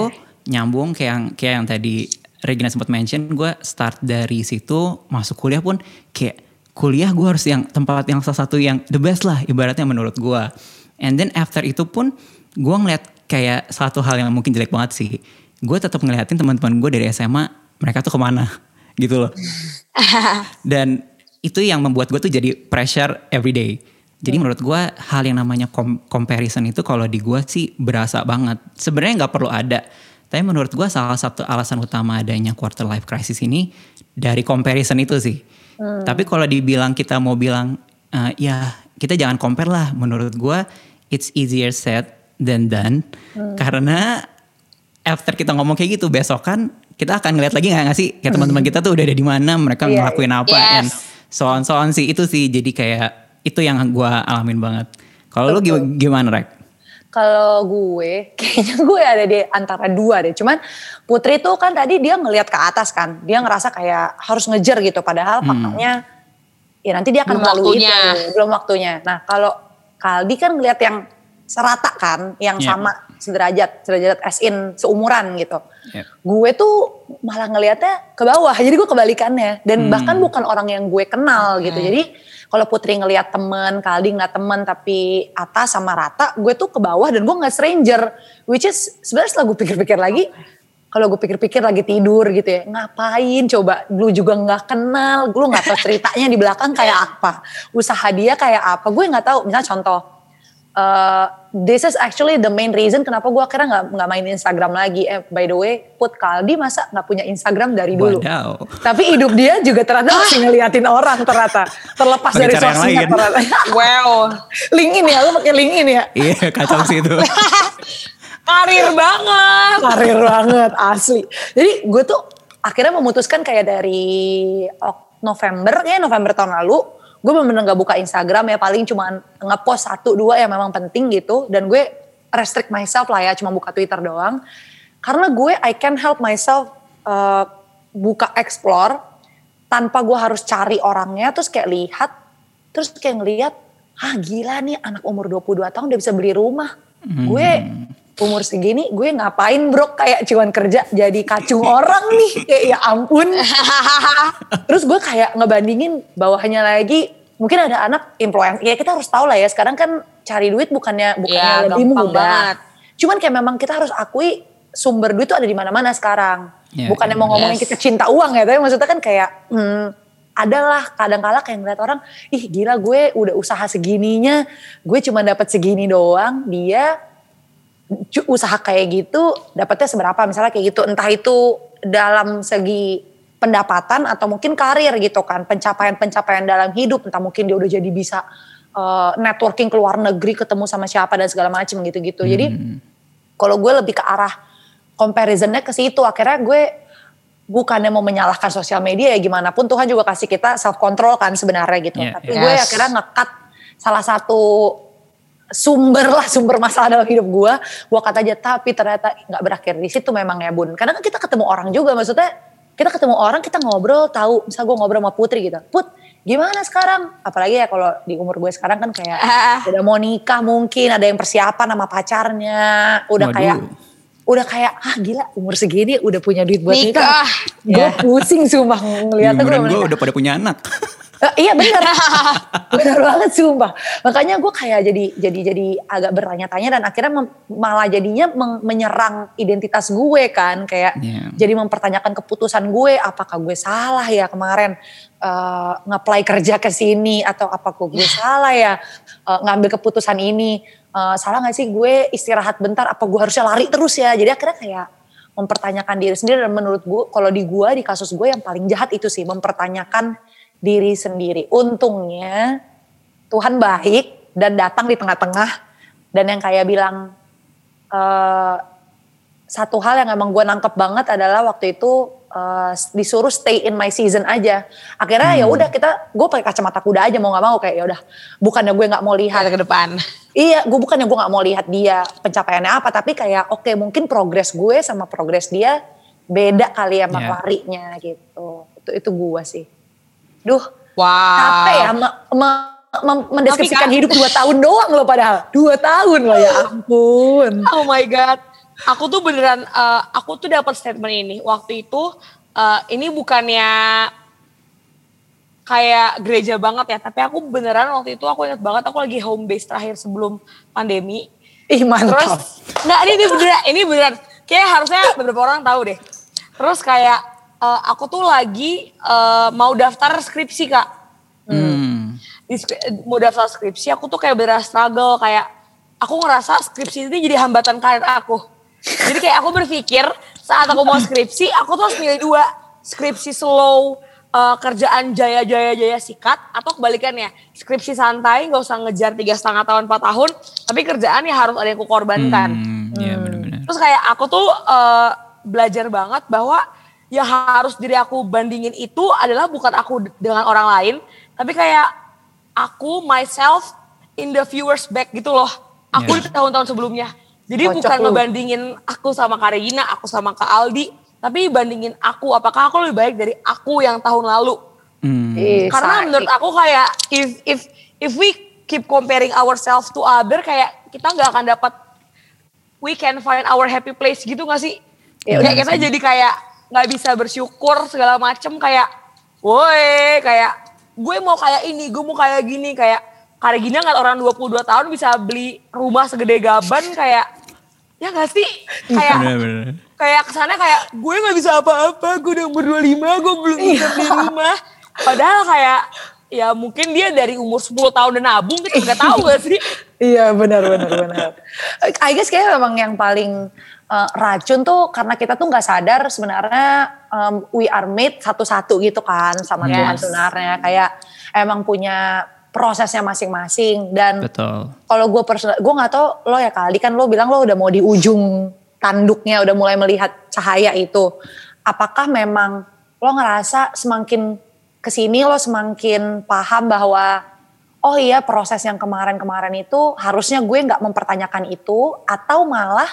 [0.52, 1.96] nyambung kayak yang kayak yang tadi
[2.44, 5.80] Regina sempat mention gue start dari situ masuk kuliah pun
[6.12, 6.47] kayak
[6.78, 10.44] kuliah gue harus yang tempat yang salah satu yang the best lah ibaratnya menurut gue
[11.02, 12.14] and then after itu pun
[12.54, 15.10] gue ngeliat kayak satu hal yang mungkin jelek banget sih.
[15.62, 18.48] Gue tetap ngeliatin teman-teman gue dari SMA, mereka tuh ke mana
[19.04, 19.32] gitu loh.
[20.72, 21.04] Dan
[21.44, 23.78] itu yang membuat gue tuh jadi pressure every day.
[24.18, 24.82] Jadi menurut gue
[25.14, 25.70] hal yang namanya
[26.10, 28.58] comparison itu kalau di gue sih berasa banget.
[28.74, 29.86] Sebenarnya nggak perlu ada.
[30.28, 33.70] Tapi menurut gue salah satu alasan utama adanya quarter life crisis ini
[34.18, 35.38] dari comparison itu sih.
[35.78, 36.02] Hmm.
[36.04, 37.78] Tapi kalau dibilang kita mau bilang
[38.12, 39.94] uh, ya kita jangan compare lah.
[39.94, 40.60] Menurut gue
[41.14, 43.02] it's easier said dan dan
[43.34, 43.56] hmm.
[43.58, 44.22] karena
[45.08, 48.66] after kita ngomong kayak gitu besok kan kita akan ngeliat lagi nggak sih kayak teman-teman
[48.66, 50.04] kita tuh udah ada di mana mereka yeah.
[50.04, 50.74] ngelakuin apa yes.
[50.76, 50.88] and
[51.32, 53.10] so on so on sih itu sih jadi kayak
[53.46, 54.88] itu yang gue alamin banget
[55.32, 55.62] kalau lu
[55.96, 56.57] gimana rek
[57.08, 60.60] kalau gue kayaknya gue ada di antara dua deh cuman
[61.08, 65.00] Putri tuh kan tadi dia ngelihat ke atas kan dia ngerasa kayak harus ngejar gitu
[65.00, 65.48] padahal hmm.
[65.48, 65.92] faktanya
[66.84, 67.96] ya nanti dia akan belum melalui waktunya.
[67.96, 69.52] itu belum waktunya nah kalau
[69.98, 70.98] Kaldi kan ngelihat yang
[71.48, 72.68] serata kan, yang yeah.
[72.76, 75.60] sama sederajat, sederajat as in seumuran gitu.
[75.92, 76.06] Yeah.
[76.24, 79.52] Gue tuh malah ngelihatnya ke bawah, jadi gue kebalikannya.
[79.68, 79.92] Dan hmm.
[79.94, 81.70] bahkan bukan orang yang gue kenal okay.
[81.70, 81.80] gitu.
[81.82, 82.02] Jadi
[82.48, 87.12] kalau Putri ngelihat temen, Kaldi ngeliat temen tapi atas sama rata, gue tuh ke bawah
[87.12, 88.02] dan gue nggak stranger.
[88.48, 90.32] Which is sebenarnya setelah gue pikir-pikir lagi,
[90.88, 95.66] kalau gue pikir-pikir lagi tidur gitu ya, ngapain coba, lu juga nggak kenal, lu nggak
[95.68, 97.44] tahu ceritanya di belakang kayak apa,
[97.76, 99.40] usaha dia kayak apa, gue nggak tahu.
[99.52, 100.00] Misalnya contoh,
[100.78, 105.10] uh, this is actually the main reason kenapa gue akhirnya nggak nggak main Instagram lagi.
[105.10, 108.22] Eh, by the way, Put Kaldi masa nggak punya Instagram dari dulu.
[108.22, 108.62] Wadaw.
[108.86, 111.66] Tapi hidup dia juga ternyata masih ngeliatin orang ternyata.
[111.98, 113.40] Terlepas dari sosmed ternyata.
[113.74, 114.30] wow.
[114.78, 116.04] link ini ya, lu pakai link ini ya?
[116.14, 117.18] Iya, kacau sih itu.
[118.48, 119.80] Karir banget.
[119.84, 121.22] Karir banget, asli.
[121.52, 122.22] Jadi gue tuh
[122.64, 124.64] akhirnya memutuskan kayak dari
[125.20, 126.78] November, ya November tahun lalu,
[127.22, 131.50] gue bener-bener gak buka Instagram ya paling cuma ngepost satu dua yang memang penting gitu.
[131.50, 131.86] Dan gue
[132.32, 134.42] restrict myself lah ya cuma buka Twitter doang.
[135.02, 136.74] Karena gue I can help myself
[137.08, 137.48] uh,
[137.96, 139.00] buka explore
[139.68, 142.12] tanpa gue harus cari orangnya terus kayak lihat
[142.72, 143.54] terus kayak ngelihat
[143.98, 146.78] ah gila nih anak umur 22 tahun udah bisa beli rumah.
[146.98, 147.30] Hmm.
[147.30, 147.50] gue
[148.18, 149.94] umur segini gue ngapain bro?
[149.94, 152.32] Kayak cuman kerja jadi kacung orang nih.
[152.46, 153.28] Kayak ya ampun.
[154.68, 157.14] Terus gue kayak ngebandingin bawahnya lagi.
[157.38, 159.46] Mungkin ada anak influencer ya kita harus tahu lah ya.
[159.46, 162.12] Sekarang kan cari duit bukannya bukannya ya, lebih mudah.
[162.12, 162.58] banget.
[162.98, 164.42] cuman kayak memang kita harus akui
[164.74, 166.50] sumber duit itu ada di mana-mana sekarang.
[166.74, 169.86] Ya, bukannya ya, mau ngomongin kita cinta uang ya tapi maksudnya kan kayak hmm,
[170.38, 172.00] adalah kadang-kala kayak ngeliat orang
[172.30, 174.46] ih gila gue udah usaha segininya.
[174.86, 176.46] Gue cuma dapat segini doang.
[176.46, 177.07] Dia
[178.28, 183.00] usaha kayak gitu dapatnya seberapa misalnya kayak gitu entah itu dalam segi
[183.38, 188.26] pendapatan atau mungkin karir gitu kan pencapaian-pencapaian dalam hidup entah mungkin dia udah jadi bisa
[188.74, 192.32] uh, networking ke luar negeri ketemu sama siapa dan segala macam gitu-gitu hmm.
[192.34, 192.46] jadi
[193.38, 194.34] kalau gue lebih ke arah
[194.98, 196.62] comparisonnya ke situ akhirnya gue
[197.48, 201.32] bukannya mau menyalahkan sosial media ya gimana pun Tuhan juga kasih kita self control kan
[201.38, 202.42] sebenarnya gitu yeah, tapi yes.
[202.44, 203.30] gue akhirnya ngekat
[203.78, 204.42] salah satu
[205.52, 207.54] sumber lah sumber masalah dalam hidup gue
[207.88, 211.18] gue kata aja tapi ternyata nggak berakhir di situ memang ya bun karena kan kita
[211.20, 212.36] ketemu orang juga maksudnya
[212.78, 215.90] kita ketemu orang kita ngobrol tahu misal gue ngobrol sama Putri gitu Put
[216.22, 219.60] gimana sekarang apalagi ya kalau di umur gue sekarang kan kayak ah.
[219.66, 222.62] udah mau nikah mungkin ada yang persiapan sama pacarnya
[223.08, 223.36] udah Waduh.
[223.36, 223.58] kayak
[224.28, 227.28] udah kayak ah gila umur segini udah punya duit buat nikah, nikah.
[227.64, 227.90] gue ya.
[228.04, 230.60] pusing sumpah ngeliatnya gue udah pada punya anak
[231.18, 231.82] Uh, iya benar,
[232.78, 233.74] benar banget sumpah.
[234.06, 237.12] Makanya gue kayak jadi jadi jadi agak bertanya-tanya dan akhirnya
[237.50, 238.30] malah jadinya
[238.62, 241.34] menyerang identitas gue kan, kayak yeah.
[241.34, 244.78] jadi mempertanyakan keputusan gue, apakah gue salah ya kemarin
[245.22, 248.74] uh, ngeplay kerja ke sini atau apakah gue salah ya
[249.26, 250.62] uh, ngambil keputusan ini,
[250.98, 254.18] uh, salah gak sih gue istirahat bentar, apa gue harusnya lari terus ya?
[254.18, 254.88] Jadi akhirnya kayak
[255.38, 258.90] mempertanyakan diri sendiri dan menurut gue kalau di gue di kasus gue yang paling jahat
[258.90, 260.18] itu sih mempertanyakan
[260.58, 261.46] diri sendiri.
[261.54, 262.58] Untungnya
[263.30, 265.50] Tuhan baik dan datang di tengah-tengah
[266.10, 267.14] dan yang kayak bilang
[267.94, 268.58] uh,
[269.46, 273.92] satu hal yang emang gue nangkep banget adalah waktu itu uh, disuruh stay in my
[273.92, 274.68] season aja.
[275.00, 275.52] Akhirnya ya hmm.
[275.52, 278.00] ya udah kita gue pakai kacamata kuda aja mau nggak mau kayak ya udah
[278.42, 279.90] bukannya gue nggak mau lihat ke depan.
[280.38, 284.06] Iya, gue bukannya gue nggak mau lihat dia pencapaiannya apa, tapi kayak oke okay, mungkin
[284.06, 285.82] progres gue sama progres dia
[286.30, 287.30] beda kali ya sama yeah.
[287.34, 288.70] larinya gitu.
[288.78, 289.66] Itu itu gue sih.
[290.46, 290.62] Duh,
[290.94, 291.42] wow.
[291.42, 292.50] capek ya me, me,
[293.02, 295.50] me, mendeskripsikan hidup dua tahun doang loh padahal.
[295.50, 297.52] Dua tahun loh ya ampun.
[297.74, 298.38] Oh my god.
[298.86, 301.38] Aku tuh beneran, uh, aku tuh dapat statement ini.
[301.42, 302.14] Waktu itu,
[302.54, 303.66] uh, ini bukannya
[305.66, 309.50] kayak gereja banget ya, tapi aku beneran waktu itu aku ingat banget aku lagi home
[309.50, 310.38] base terakhir sebelum
[310.72, 311.28] pandemi.
[311.68, 312.22] Ih mantap.
[312.22, 314.14] Terus, nggak ini, ini beneran, ini beneran.
[314.48, 316.00] Kayak harusnya beberapa orang tahu deh.
[316.56, 317.20] Terus kayak
[317.60, 320.88] uh, aku tuh lagi uh, mau daftar skripsi kak.
[321.50, 322.16] Hmm.
[322.48, 322.56] Di,
[323.04, 325.52] mau daftar skripsi aku tuh kayak beneran struggle kayak
[326.00, 328.57] aku ngerasa skripsi ini jadi hambatan karir aku.
[328.88, 330.06] Jadi kayak aku berpikir
[330.40, 332.44] saat aku mau skripsi aku tuh harus milih dua
[332.80, 334.00] skripsi slow
[334.32, 339.68] uh, kerjaan jaya jaya jaya sikat atau kebalikannya skripsi santai nggak usah ngejar tiga setengah
[339.68, 340.30] tahun empat tahun
[340.68, 342.50] tapi kerjaan ya harus ada yang kukorbankan.
[342.56, 343.64] Hmm, ya benar-benar.
[343.68, 345.12] Terus kayak aku tuh uh,
[345.44, 346.60] belajar banget bahwa
[347.08, 350.96] ya harus diri aku bandingin itu adalah bukan aku dengan orang lain,
[351.40, 351.88] tapi kayak
[352.52, 353.72] aku myself
[354.20, 355.48] in the viewers back gitu loh.
[355.92, 356.24] Aku yeah.
[356.24, 357.12] di tahun-tahun sebelumnya.
[357.48, 360.92] Jadi Kocok bukan ngebandingin aku sama Karina, aku sama Kak Aldi,
[361.24, 364.60] tapi bandingin aku apakah aku lebih baik dari aku yang tahun lalu.
[365.00, 365.34] Hmm.
[365.72, 367.60] Karena menurut aku kayak if if
[368.04, 368.36] if we
[368.68, 371.74] keep comparing ourselves to other kayak kita nggak akan dapat
[372.84, 374.84] we can find our happy place gitu gak sih?
[375.24, 376.34] Ya, kayak kita jadi kayak
[376.68, 378.92] nggak bisa bersyukur segala macem kayak
[379.40, 380.52] woi kayak
[381.00, 383.02] gue mau kayak ini gue mau kayak gini kayak
[383.40, 387.37] kayak gini nggak orang 22 tahun bisa beli rumah segede gaban kayak
[387.98, 388.48] ya gak sih?
[388.90, 389.68] Kayak bener, bener.
[389.98, 394.08] kayak kesannya kayak gue nggak bisa apa-apa gue udah umur 25 gue belum bisa beli
[394.14, 394.58] rumah.
[394.98, 395.82] Padahal kayak
[396.28, 399.60] ya mungkin dia dari umur 10 tahun dan nabung kita nggak tahu gak sih?
[399.98, 401.32] Iya benar benar benar.
[402.06, 403.50] I guess kayak memang yang paling
[403.90, 409.02] uh, racun tuh karena kita tuh nggak sadar sebenarnya um, we are made satu-satu gitu
[409.02, 409.74] kan sama yes.
[409.74, 410.54] Tuhan sebenarnya.
[410.62, 410.90] Kayak
[411.34, 413.94] emang punya prosesnya masing-masing.
[413.94, 414.26] Dan
[414.90, 417.70] kalau gue personal gue nggak tau lo ya kali kan lo bilang lo udah mau
[417.70, 418.50] di ujung
[418.82, 421.14] tanduknya udah mulai melihat cahaya itu.
[421.62, 422.66] Apakah memang
[422.98, 424.42] lo ngerasa semakin
[424.82, 427.22] ke sini lo semakin paham bahwa
[427.86, 432.90] oh iya proses yang kemarin-kemarin itu harusnya gue nggak mempertanyakan itu atau malah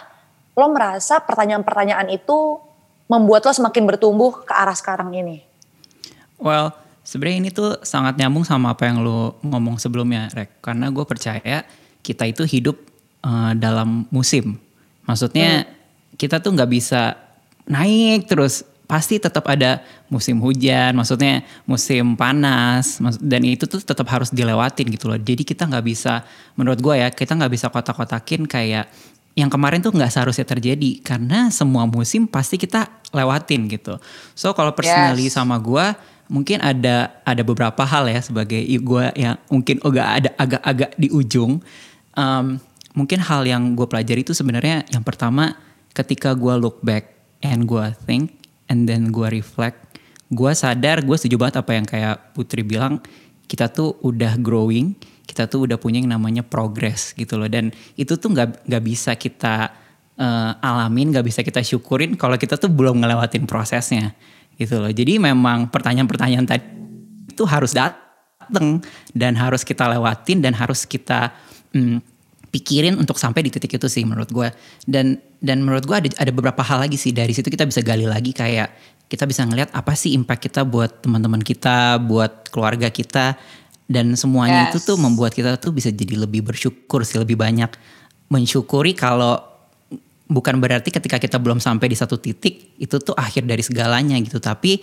[0.53, 2.61] lo merasa pertanyaan-pertanyaan itu
[3.09, 5.40] membuat lo semakin bertumbuh ke arah sekarang ini?
[6.37, 10.64] Well, sebenarnya ini tuh sangat nyambung sama apa yang lo ngomong sebelumnya, Rek.
[10.64, 11.62] Karena gue percaya
[12.00, 12.80] kita itu hidup
[13.22, 14.56] uh, dalam musim.
[15.04, 16.16] Maksudnya hmm.
[16.16, 17.14] kita tuh nggak bisa
[17.68, 19.80] naik terus pasti tetap ada
[20.12, 25.16] musim hujan, maksudnya musim panas, dan itu tuh tetap harus dilewatin gitu loh.
[25.16, 26.20] Jadi kita nggak bisa,
[26.52, 28.86] menurut gue ya, kita nggak bisa kotak-kotakin kayak
[29.34, 33.98] yang kemarin tuh nggak seharusnya terjadi karena semua musim pasti kita lewatin gitu.
[34.36, 35.34] So kalau personally yes.
[35.34, 35.86] sama gue
[36.28, 41.60] mungkin ada ada beberapa hal ya sebagai gue yang mungkin agak ada agak-agak di ujung.
[42.14, 42.62] Um,
[42.94, 45.58] mungkin hal yang gue pelajari itu sebenarnya yang pertama
[45.92, 47.10] ketika gue look back
[47.42, 48.38] and gue think
[48.70, 49.98] and then gue reflect,
[50.30, 53.02] gue sadar gue setuju banget apa yang kayak Putri bilang
[53.44, 58.14] kita tuh udah growing kita tuh udah punya yang namanya progress gitu loh dan itu
[58.20, 59.72] tuh nggak nggak bisa kita
[60.20, 64.12] uh, alamin nggak bisa kita syukurin kalau kita tuh belum ngelewatin prosesnya
[64.58, 64.90] gitu loh.
[64.90, 66.64] Jadi memang pertanyaan-pertanyaan tadi
[67.34, 68.78] itu harus datang
[69.10, 71.34] dan harus kita lewatin dan harus kita
[71.74, 71.98] hmm,
[72.54, 74.46] pikirin untuk sampai di titik itu sih menurut gue
[74.86, 77.10] dan dan menurut gue ada ada beberapa hal lagi sih.
[77.10, 78.70] Dari situ kita bisa gali lagi kayak
[79.10, 83.36] kita bisa ngelihat apa sih impact kita buat teman-teman kita buat keluarga kita.
[83.84, 84.80] Dan semuanya yes.
[84.80, 87.68] itu tuh membuat kita tuh bisa jadi lebih bersyukur sih lebih banyak
[88.32, 89.53] mensyukuri kalau
[90.24, 94.40] bukan berarti ketika kita belum sampai di satu titik itu tuh akhir dari segalanya gitu
[94.40, 94.80] tapi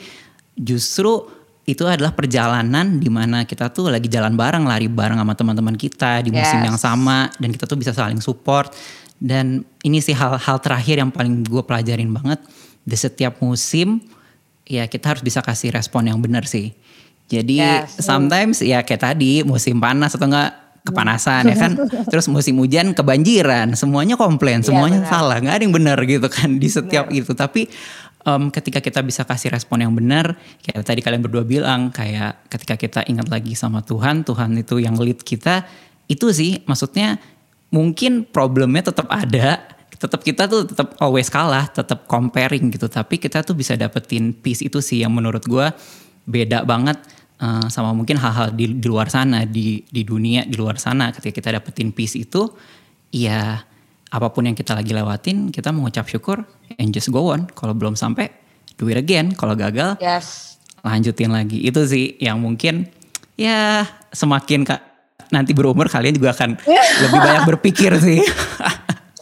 [0.53, 1.25] justru
[1.65, 6.25] itu adalah perjalanan di mana kita tuh lagi jalan bareng lari bareng sama teman-teman kita
[6.25, 6.67] di musim yes.
[6.73, 8.73] yang sama dan kita tuh bisa saling support
[9.21, 12.41] dan ini sih hal-hal terakhir yang paling gue pelajarin banget
[12.81, 14.01] di setiap musim
[14.65, 16.73] ya kita harus bisa kasih respon yang benar sih
[17.29, 18.01] jadi yes.
[18.01, 21.71] sometimes ya kayak tadi musim panas atau enggak kepanasan ya kan.
[22.11, 25.11] Terus musim hujan kebanjiran, semuanya komplain, semuanya benar.
[25.11, 27.31] salah, nggak ada yang benar gitu kan di setiap itu.
[27.33, 27.69] Tapi
[28.25, 30.33] em, ketika kita bisa kasih respon yang benar,
[30.65, 34.97] kayak tadi kalian berdua bilang, kayak ketika kita ingat lagi sama Tuhan, Tuhan itu yang
[34.97, 35.65] lead kita,
[36.09, 37.21] itu sih maksudnya
[37.71, 39.61] mungkin problemnya tetap ada,
[39.95, 42.89] tetap kita tuh tetap always kalah, tetap comparing gitu.
[42.89, 45.71] Tapi kita tuh bisa dapetin peace itu sih yang menurut gua
[46.25, 47.01] beda banget
[47.41, 51.09] eh, sama mungkin hal-hal di, di luar sana, di di dunia di luar sana.
[51.09, 52.45] Ketika kita dapetin peace itu,
[53.09, 53.65] ya
[54.07, 56.43] apa pun yang kita lagi lewatin, kita mengucap syukur
[56.77, 57.47] and just go on.
[57.49, 58.29] Kalau belum sampai,
[58.75, 59.33] do it again.
[59.33, 60.59] Kalau gagal, Yes.
[60.81, 61.61] lanjutin lagi.
[61.61, 62.87] Itu sih yang mungkin
[63.35, 64.81] ya semakin kak
[65.31, 66.59] nanti berumur kalian juga akan
[67.07, 68.19] lebih banyak berpikir sih.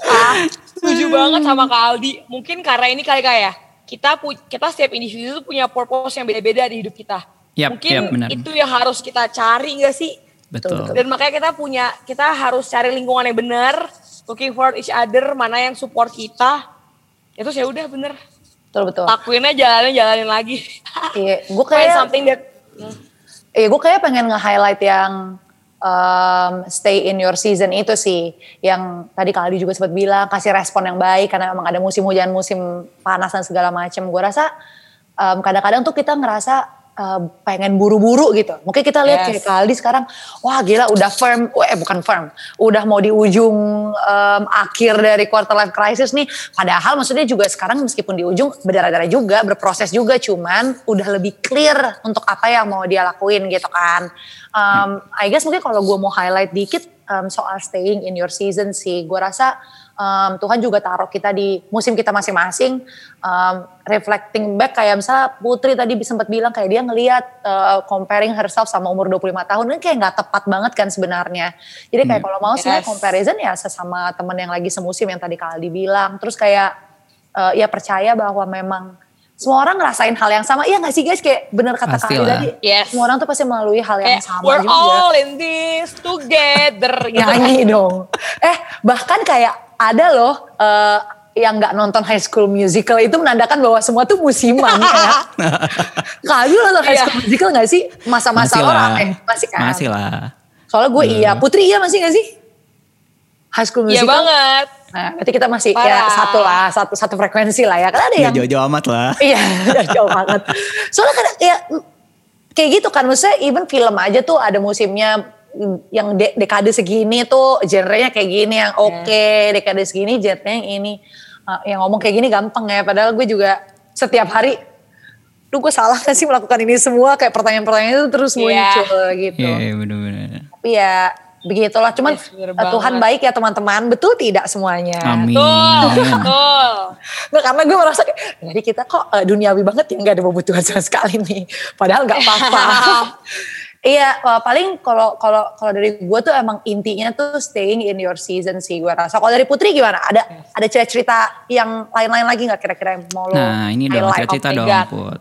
[0.02, 2.26] Ah, setuju banget sama Kak Aldi.
[2.26, 3.54] Mungkin karena ini kali kayak
[3.86, 7.22] kita pu- kita setiap individu punya purpose yang beda-beda di hidup kita.
[7.60, 8.28] Yap, Mungkin yap, benar.
[8.32, 10.16] itu yang harus kita cari gak sih?
[10.50, 10.96] Betul.
[10.96, 13.76] Dan makanya kita punya kita harus cari lingkungan yang benar,
[14.26, 16.66] looking for each other, mana yang support kita.
[17.38, 18.18] Itu saya udah bener.
[18.70, 19.06] Betul betul.
[19.06, 20.58] Lakuinnya jalanin jalanin lagi.
[21.18, 22.42] Iya, gue Find kayak something that
[23.50, 25.42] Iya, gue kayak pengen nge-highlight yang
[25.82, 28.38] um, stay in your season itu sih.
[28.62, 32.06] Yang tadi Kak Aldi juga sempat bilang, kasih respon yang baik karena memang ada musim
[32.06, 34.06] hujan, musim panas dan segala macam.
[34.06, 34.54] Gue rasa
[35.18, 38.60] um, kadang-kadang tuh kita ngerasa um, pengen buru-buru gitu.
[38.68, 39.40] Mungkin kita lihat Yes.
[39.40, 40.04] kayak Kak Aldi sekarang,
[40.44, 42.28] wah gila udah firm, eh bukan firm,
[42.60, 43.56] udah mau di ujung
[43.96, 46.28] um, akhir dari quarter life crisis nih.
[46.52, 52.04] Padahal maksudnya juga sekarang meskipun di ujung berdarah-darah juga, berproses juga, cuman udah lebih clear
[52.04, 54.12] untuk apa yang mau dia lakuin gitu kan.
[54.52, 58.74] Um, I guess mungkin kalau gue mau highlight dikit um, soal staying in your season
[58.74, 59.62] sih, gue rasa
[60.00, 62.80] um, Tuhan juga taruh kita di musim kita masing-masing,
[63.20, 68.72] um, reflecting back kayak misalnya Putri tadi sempat bilang kayak dia ngelihat uh, comparing herself
[68.72, 71.52] sama umur 25 tahun, ini kayak nggak tepat banget kan sebenarnya.
[71.92, 72.88] Jadi kayak kalau mau sebenarnya Yes.
[72.88, 76.80] comparison ya sesama temen yang lagi semusim yang tadi Kak Aldi bilang, terus kayak
[77.36, 78.96] uh, ya percaya bahwa memang
[79.40, 81.24] semua orang ngerasain hal yang sama, iya gak sih guys?
[81.24, 82.92] Kayak bener kata Kak tadi, Yes.
[82.92, 84.72] semua orang tuh pasti melalui hal yang kayak sama we're juga.
[84.72, 87.24] all in this together gitu.
[87.24, 88.08] nyanyi dong.
[88.40, 91.00] Eh bahkan kayak ada loh eh,
[91.38, 95.24] yang nggak nonton High School Musical itu menandakan bahwa semua tuh musiman ya.
[96.28, 96.36] Lo
[96.68, 97.04] nonton High Iya.
[97.08, 97.82] School Musical gak sih?
[98.04, 98.92] Masa-masa lah.
[98.92, 99.16] rame.
[99.24, 99.60] Masih kan?
[99.64, 100.36] Masih lah.
[100.68, 101.32] Soalnya gue iya.
[101.34, 102.26] Putri iya masih gak sih?
[103.50, 104.12] High School Iya Musical?
[104.12, 104.66] banget.
[104.90, 106.10] Nah berarti kita masih ya Parah.
[106.12, 106.66] satu lah.
[106.70, 107.88] Satu, satu frekuensi lah ya.
[107.88, 109.10] Karena ada Gak yang jauh-jauh amat lah.
[109.32, 109.40] Iya,
[109.96, 110.42] jauh banget.
[110.92, 111.56] Soalnya kadang ya
[112.52, 115.24] kayak gitu kan, maksudnya even film aja tuh ada musimnya
[115.90, 120.94] yang de- dekade segini tuh genrenya kayak gini yang oke, dekade segini genrenya yang ini.
[121.44, 123.58] Uh, yang ngomong kayak gini gampang ya, padahal gue juga
[123.92, 124.54] setiap hari,
[125.50, 128.46] duh gue salah gak sih melakukan ini semua, kayak pertanyaan-pertanyaan itu terus Iya.
[128.46, 128.86] muncul
[129.18, 129.42] gitu.
[129.42, 130.30] Iya iya, bener-bener.
[130.46, 130.96] Tapi ya
[131.40, 135.00] begitulah, cuman Yes, bener uh, Tuhan baik ya teman-teman, betul tidak semuanya.
[135.02, 135.34] Amin.
[135.34, 136.70] Betul, betul.
[137.34, 140.62] Nggak, karena gue merasa kayak, jadi kita kok eh, duniawi banget ya nggak ada kebutuhan
[140.62, 141.44] sama sekali nih.
[141.74, 142.62] Padahal nggak apa-apa.
[143.86, 148.20] iya, eh, paling kalau kalau kalau dari gue tuh emang intinya tuh staying in your
[148.20, 149.20] season sih gue rasa.
[149.20, 150.00] Kalau dari Putri gimana?
[150.04, 154.52] Ada ada cerita-cerita yang lain-lain lagi nggak kira-kira yang mau lo Nah ini dong cerita
[154.52, 154.68] oh dong.
[154.92, 155.20] Put.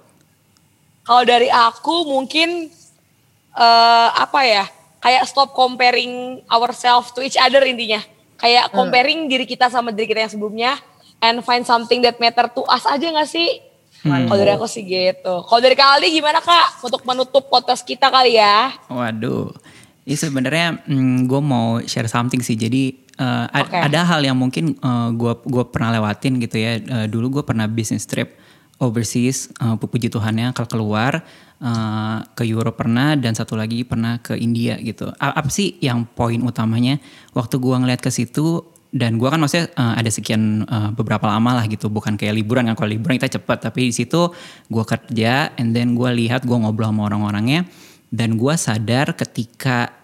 [1.07, 2.71] Kalau dari aku mungkin
[3.59, 4.65] eh apa ya?
[4.99, 8.03] Kayak stop comparing ourselves to each other intinya.
[8.39, 10.73] Kayak comparing diri kita sama diri kita yang sebelumnya
[11.23, 13.68] and find something that matter to us aja gak sih?
[14.03, 15.43] Kalau dari aku sih gitu.
[15.43, 16.87] Kalau dari Kak Aldi gimana Kak?
[16.87, 18.71] Untuk menutup podcast kita kali ya.
[18.87, 19.51] Waduh,
[20.07, 20.87] ini sebenarnya
[21.27, 22.55] gue mau share something sih.
[22.55, 23.75] Jadi eh, a- Oke.
[23.75, 24.79] ada hal yang mungkin
[25.19, 26.79] gue gua pernah lewatin gitu ya.
[26.79, 28.39] Eh, dulu gue pernah business trip
[28.79, 31.13] overseas, eh, puji Tuhannya kalau keluar
[31.59, 35.11] eh, ke Europe pernah dan satu lagi pernah ke India gitu.
[35.19, 37.03] Apa sih yang poin utamanya?
[37.35, 41.63] Waktu gue ngeliat ke situ dan gue kan maksudnya eh, ada sekian eh, beberapa lama
[41.63, 41.93] lah gitu.
[41.93, 42.75] Bukan kayak liburan kan.
[42.75, 43.59] Kalau liburan kita cepet.
[43.69, 44.33] Tapi di situ
[44.69, 47.69] gue kerja and then gue lihat gue ngobrol sama orang-orangnya.
[48.09, 49.99] Dan gue sadar ketika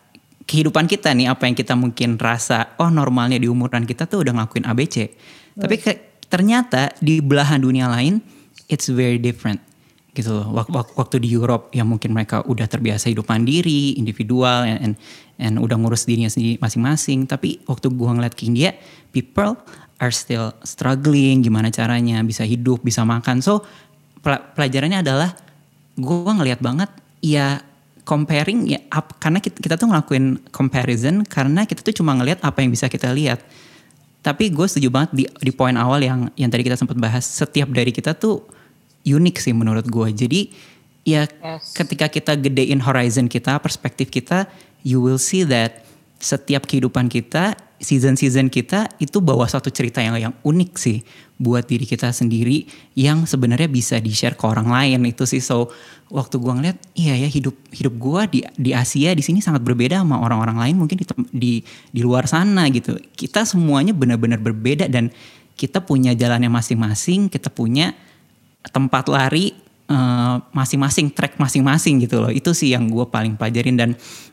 [0.44, 4.36] kehidupan kita nih apa yang kita mungkin rasa oh normalnya di umuran kita tuh udah
[4.36, 4.96] ngelakuin ABC
[5.56, 8.20] tapi ke- ternyata di belahan dunia lain
[8.68, 9.60] it's very different
[10.14, 10.46] gitu loh.
[10.54, 14.94] Wak- wak- waktu di Europe yang mungkin mereka udah terbiasa hidup mandiri individual and, and
[15.42, 17.26] and udah ngurus dirinya sendiri masing-masing.
[17.26, 18.72] Tapi waktu gua ngeliat ke India
[19.10, 19.58] people
[19.98, 23.42] are still struggling gimana caranya bisa hidup bisa makan.
[23.42, 23.66] So
[24.22, 25.34] pel- pelajarannya adalah
[25.98, 27.58] gua ngeliat banget ya
[28.04, 32.62] comparing ya ap- karena kita, kita tuh ngelakuin comparison karena kita tuh cuma ngeliat apa
[32.62, 33.42] yang bisa kita lihat.
[34.24, 37.68] Tapi gue setuju banget di di poin awal yang yang tadi kita sempat bahas setiap
[37.68, 38.40] dari kita tuh
[39.04, 40.40] unik sih menurut gue jadi
[41.04, 41.76] ya Yes.
[41.76, 44.48] ketika kita gedein horizon kita perspektif kita
[44.84, 45.84] you will see that
[46.24, 47.52] setiap kehidupan kita,
[47.84, 51.04] season-season kita itu bawa satu cerita yang yang unik sih
[51.36, 52.64] buat diri kita sendiri
[52.96, 55.44] yang sebenarnya bisa di-share ke orang lain itu sih.
[55.44, 55.68] So
[56.08, 60.00] waktu gua ngeliat iya ya hidup hidup gua di di Asia di sini sangat berbeda
[60.00, 61.52] sama orang-orang lain mungkin di di
[61.92, 62.96] di luar sana gitu.
[63.12, 65.12] Kita semuanya benar-benar berbeda dan
[65.54, 67.92] kita punya jalannya masing-masing, kita punya
[68.72, 69.52] tempat lari
[69.90, 72.32] eh, masing-masing track masing-masing gitu loh.
[72.32, 73.76] Itu sih yang gue paling pelajarin.
[73.76, 73.90] Dan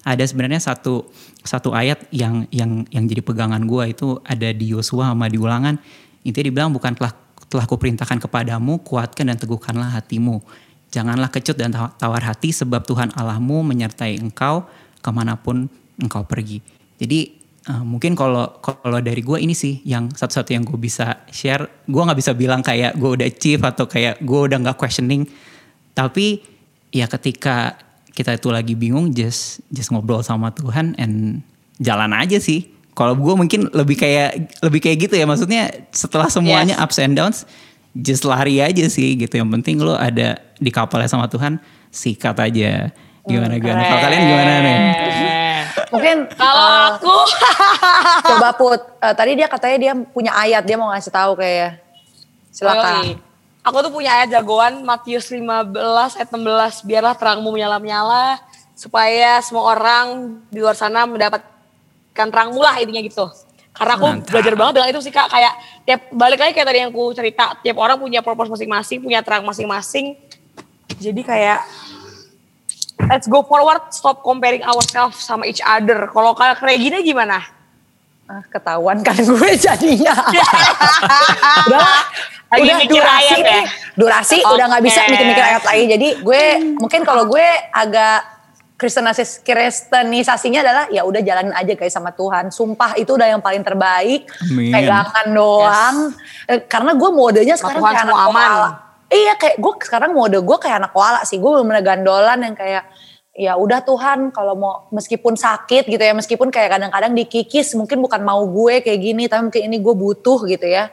[0.07, 1.09] ada sebenarnya satu
[1.41, 5.75] satu ayat yang yang yang jadi pegangan gue itu ada di Yosua sama di Ulangan.
[6.21, 7.13] Intinya dibilang bukan telah
[7.51, 10.39] telah kuperintahkan kepadamu kuatkan dan teguhkanlah hatimu.
[10.91, 14.67] Janganlah kecut dan tawar hati sebab Tuhan Allahmu menyertai engkau
[14.99, 16.59] ke mana pun engkau pergi.
[16.99, 21.85] Jadi Uh, mungkin kalau kalau dari gue ini sih yang satu-satu yang gue bisa share
[21.85, 25.29] gue nggak bisa bilang kayak gue udah chief atau kayak gue udah nggak questioning.
[25.93, 26.41] Tapi
[26.89, 27.77] ya ketika
[28.17, 31.45] kita itu lagi bingung just just ngobrol sama Tuhan and
[31.77, 32.65] jalan aja sih.
[32.97, 35.29] Kalau gue mungkin lebih kayak lebih kayak gitu ya.
[35.29, 36.83] Maksudnya setelah semuanya yes.
[36.83, 37.45] ups and downs
[37.93, 39.37] just lari aja sih gitu.
[39.37, 41.61] Yang penting lo ada di kapalnya sama Tuhan
[41.93, 42.89] sikat aja.
[43.21, 43.85] Gimana gimana?
[43.85, 45.30] Kalau kalian gimana nih
[45.91, 47.15] Mungkin kalau uh, aku
[48.31, 51.83] coba put uh, tadi dia katanya dia punya ayat dia mau ngasih tahu kayak
[52.55, 53.19] silakan.
[53.19, 55.75] Oh, aku tuh punya ayat jagoan Matius 15
[56.15, 58.39] ayat 16 biarlah terangmu menyala-nyala
[58.71, 63.27] supaya semua orang di luar sana mendapatkan terangmu lah intinya gitu.
[63.71, 64.31] Karena aku Mantap.
[64.31, 65.53] belajar banget dengan itu sih kak kayak
[65.87, 69.43] tiap balik lagi kayak tadi yang aku cerita tiap orang punya purpose masing-masing punya terang
[69.43, 70.15] masing-masing.
[70.99, 71.63] Jadi kayak
[73.09, 76.09] let's go forward, stop comparing ourselves sama each other.
[76.11, 77.41] Kalau kayak gini gimana?
[78.31, 80.15] Ah, ketahuan kan gue jadinya.
[81.67, 81.89] udah,
[82.51, 83.63] Lagi udah durasi ayat ya?
[83.95, 84.53] durasi okay.
[84.55, 85.83] udah nggak bisa mikir-mikir ayat lagi.
[85.91, 86.43] Jadi gue
[86.79, 87.43] mungkin kalau gue
[87.75, 88.23] agak
[88.79, 92.49] kristenasis kristenisasinya adalah ya udah jalanin aja guys sama Tuhan.
[92.55, 94.31] Sumpah itu udah yang paling terbaik.
[94.47, 94.71] Amin.
[94.73, 95.95] Pegangan doang.
[96.15, 96.49] Yes.
[96.55, 98.51] Eh, karena gue modenya sekarang kayak anak aman.
[99.11, 101.35] Iya kayak gue sekarang mode gue kayak anak wala sih.
[101.35, 102.87] Gue bener-bener gandolan yang kayak
[103.35, 108.23] ya udah Tuhan kalau mau meskipun sakit gitu ya meskipun kayak kadang-kadang dikikis mungkin bukan
[108.27, 110.87] mau gue kayak gini tapi mungkin ini gue butuh gitu ya.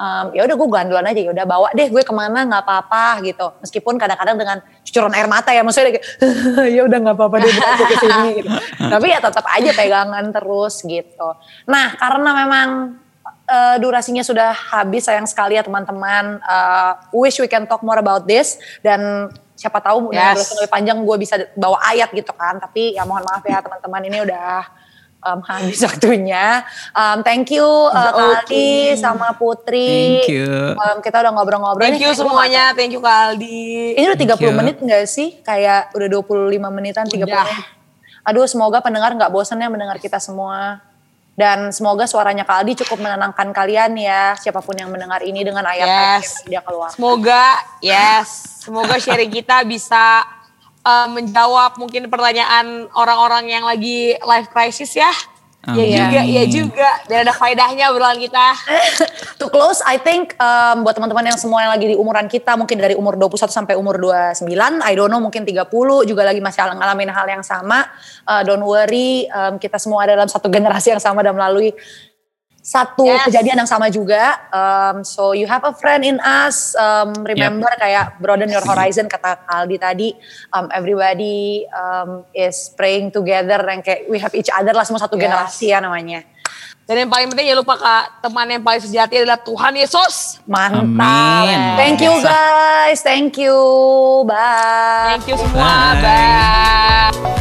[0.00, 3.22] Um, ya udah gue gandulan aja ya udah bawa deh gue ke mana nggak apa-apa
[3.22, 3.46] gitu.
[3.62, 6.02] Meskipun kadang-kadang dengan cucuran air mata ya maksudnya
[6.74, 8.50] ya udah nggak apa-apa deh aku ke sini gitu.
[8.98, 11.28] Tapi ya tetap aja pegangan terus gitu.
[11.70, 12.68] Nah karena memang
[13.50, 18.24] uh, durasinya sudah habis sayang sekali ya teman-teman uh, wish we can talk more about
[18.24, 19.26] this dan
[19.58, 20.56] siapa tahu yes.
[20.56, 24.24] lebih panjang gue bisa bawa ayat gitu kan tapi ya mohon maaf ya teman-teman ini
[24.24, 24.64] udah
[25.24, 26.64] um, habis waktunya.
[26.96, 28.96] Um, thank you uh, okay.
[28.96, 30.24] sama Putri.
[30.24, 30.48] Thank you.
[30.76, 31.84] Um, kita udah ngobrol-ngobrol.
[31.84, 32.72] Thank you semuanya.
[32.72, 33.96] Thank you Kaldi.
[33.96, 34.50] Ini udah 30 you.
[34.56, 35.40] menit gak sih?
[35.44, 37.44] Kayak udah 25 menitan, 30 udah.
[37.44, 37.66] menit.
[38.24, 40.80] Aduh semoga pendengar gak bosan ya mendengar kita semua.
[41.40, 45.64] Dan semoga suaranya Kak Aldi cukup menenangkan kalian ya, siapa pun yang mendengar ini dengan
[45.64, 46.44] ayat-ayat yes.
[46.44, 46.92] yang dia keluar.
[46.92, 47.44] Semoga,
[47.80, 50.20] yes, semoga sharing kita bisa
[50.84, 55.08] uh, menjawab mungkin pertanyaan orang-orang yang lagi life crisis ya.
[55.60, 56.90] Iya juga, iya juga.
[57.04, 58.56] Dan ada faedahnya obrolan kita.
[59.40, 62.80] to close, I think um, buat teman-teman yang semua yang lagi di umuran kita, mungkin
[62.80, 64.48] dari umur 21 sampai umur 29,
[64.80, 65.68] I don't know mungkin 30
[66.08, 67.84] juga lagi masih ngalamin hal yang sama.
[68.24, 71.76] Uh, don't worry, um, kita semua ada dalam satu generasi yang sama dan melalui
[72.60, 73.24] satu yes.
[73.28, 74.36] kejadian yang sama juga.
[74.52, 76.76] Um, so you have a friend in us.
[76.76, 77.80] Um, remember yep.
[77.80, 80.08] kayak broaden your horizon kata Aldi tadi.
[80.52, 85.16] Um, everybody um, is praying together dan kayak we have each other lah semua satu
[85.16, 85.24] yes.
[85.24, 86.20] generasi ya namanya.
[86.90, 90.42] Dan yang paling penting ya lupa kak teman yang paling sejati adalah Tuhan Yesus.
[90.42, 90.90] Mantap.
[90.90, 91.78] Amin.
[91.78, 92.98] Thank you guys.
[92.98, 93.56] Thank you.
[94.26, 95.14] Bye.
[95.14, 95.94] Thank you semua.
[95.94, 96.02] Bye.
[96.02, 97.39] Bye.